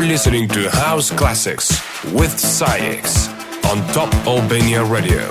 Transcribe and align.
You're 0.00 0.08
listening 0.08 0.48
to 0.48 0.70
House 0.70 1.10
Classics 1.10 1.68
with 2.10 2.40
SAIX 2.40 3.28
on 3.66 3.86
Top 3.92 4.10
Albania 4.26 4.82
Radio. 4.82 5.30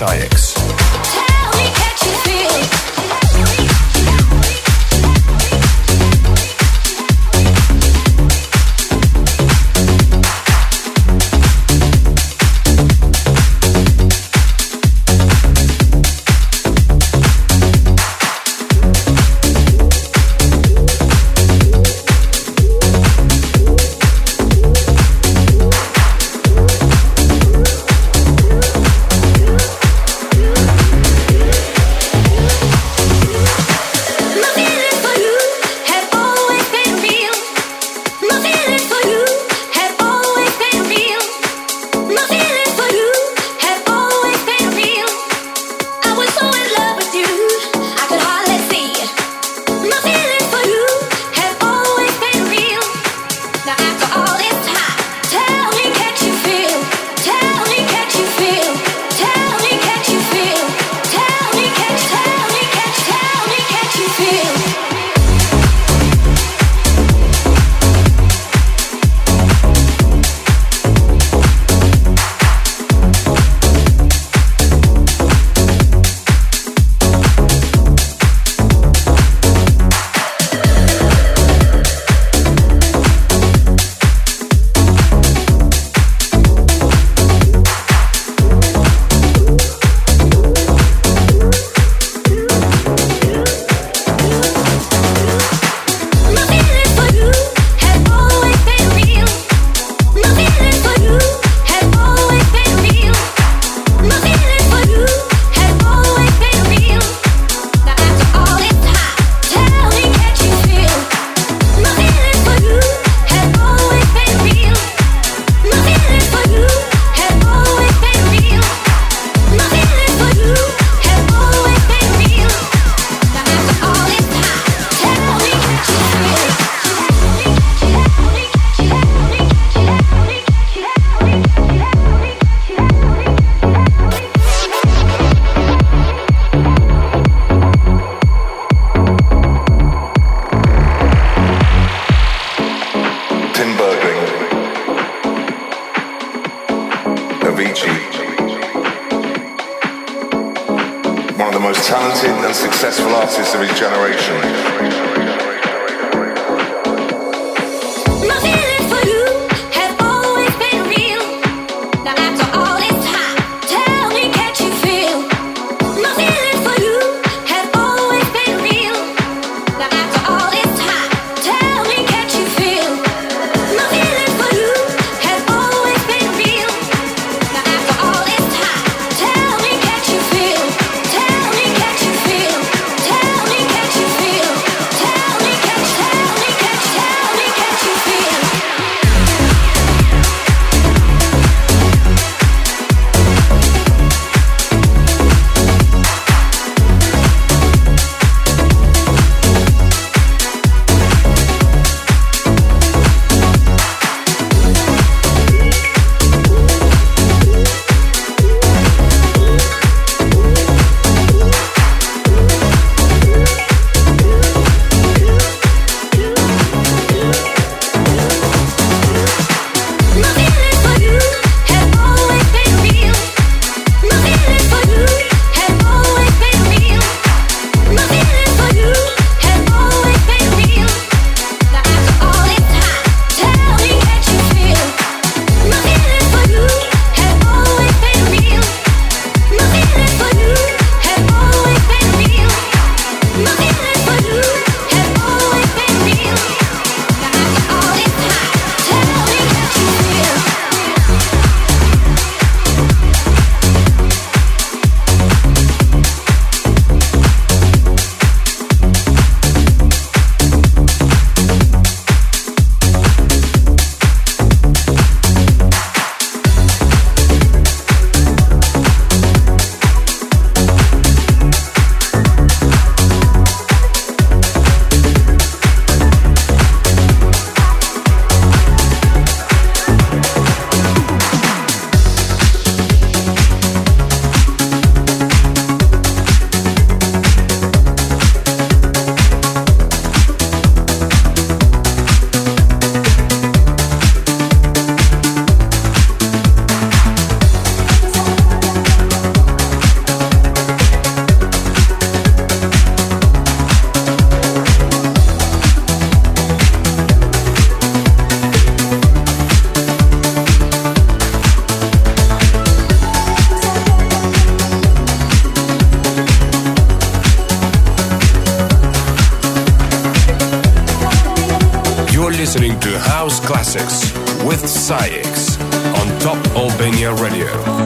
With 0.00 0.29
Albania 327.40 327.79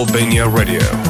Albania 0.00 0.48
Radio. 0.48 1.09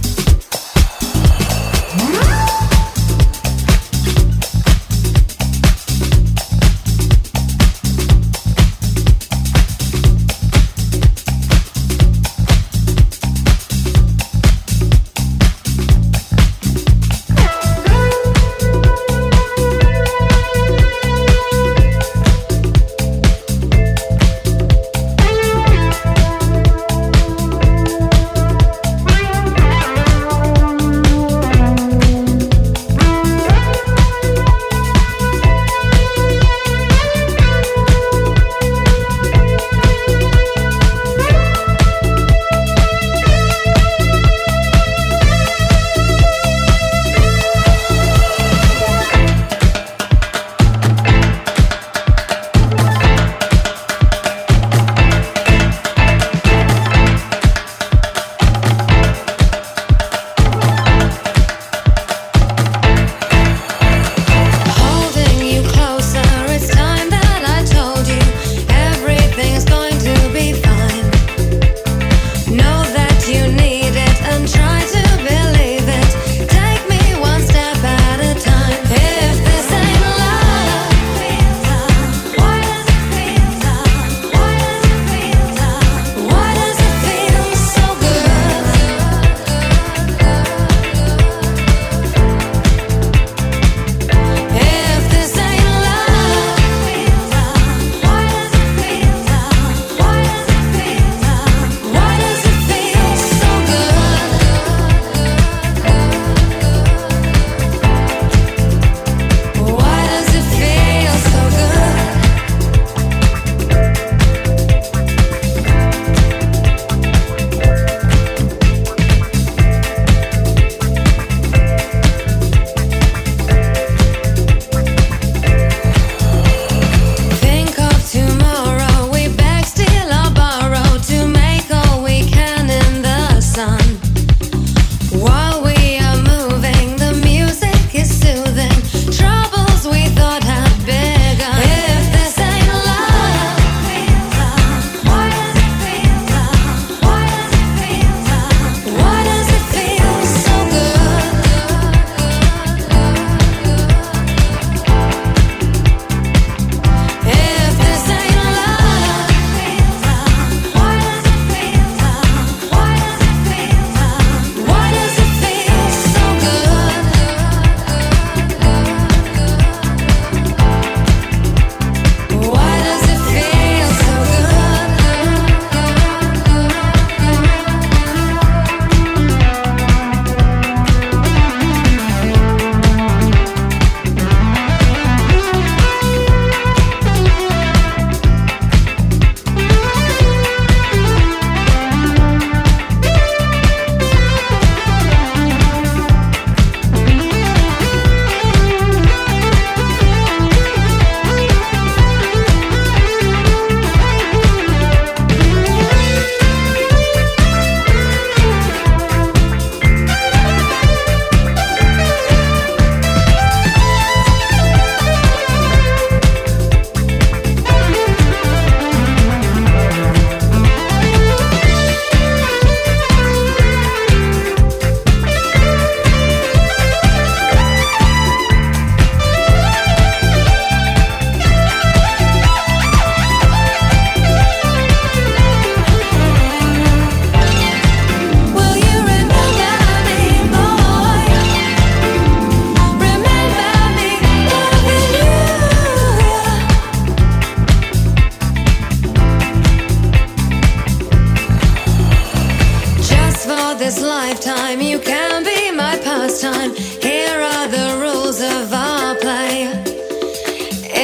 time. 254.41 254.81
You 254.81 254.99
can 254.99 255.43
be 255.43 255.71
my 255.71 255.97
pastime. 256.03 256.73
Here 256.75 257.39
are 257.39 257.67
the 257.67 257.99
rules 258.01 258.41
of 258.41 258.73
our 258.73 259.15
play. 259.15 259.69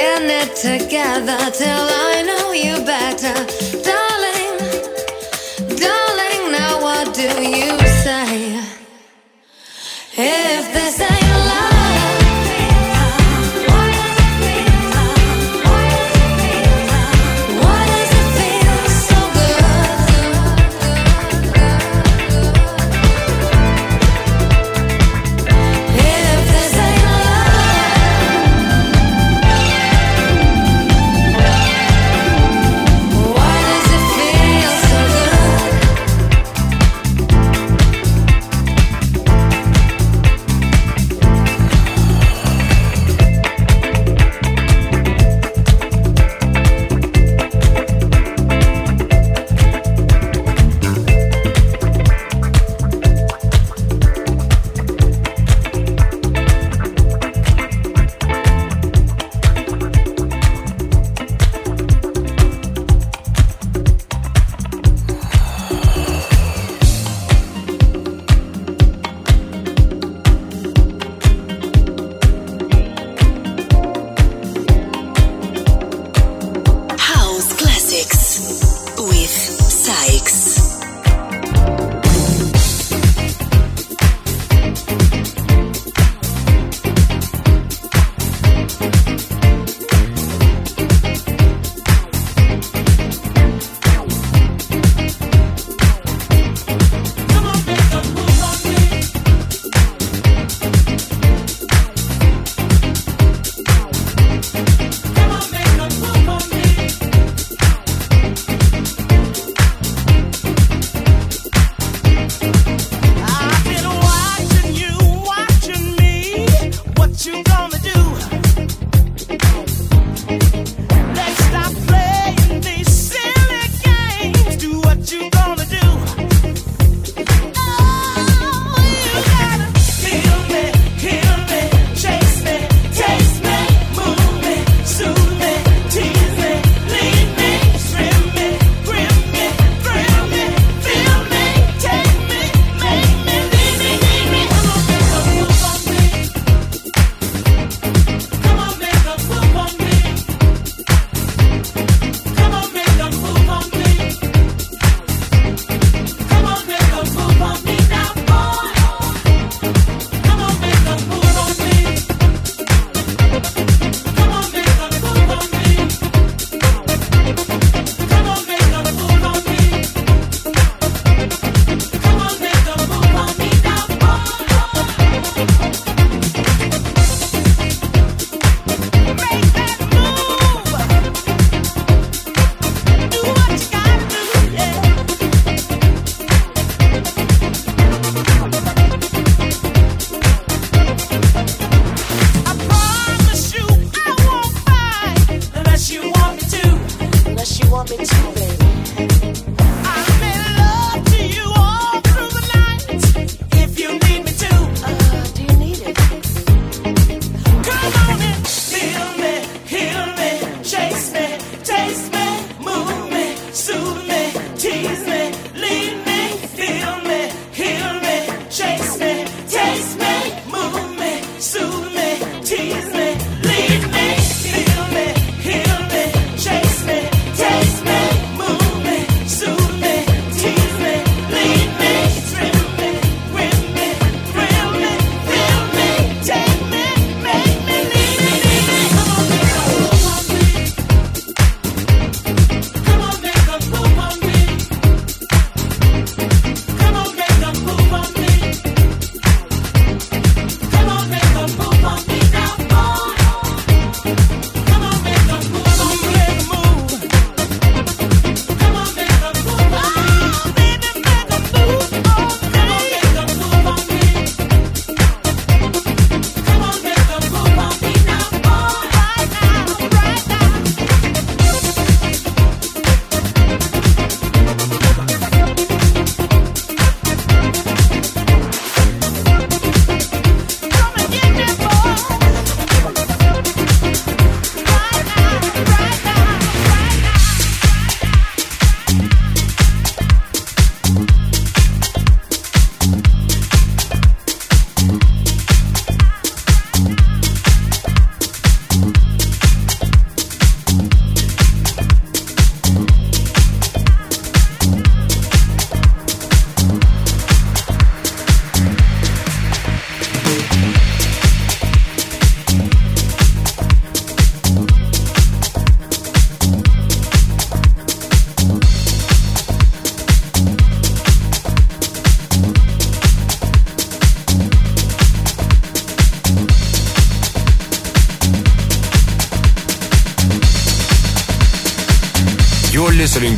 In 0.06 0.24
it 0.42 0.56
together 0.56 1.38
till 1.52 1.86
I 2.10 2.24
know 2.26 2.52
you 2.52 2.84
better. 2.84 2.97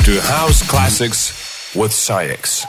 To 0.10 0.22
House 0.22 0.68
Classics 0.68 1.76
with 1.76 1.94
SAIX. 1.94 2.69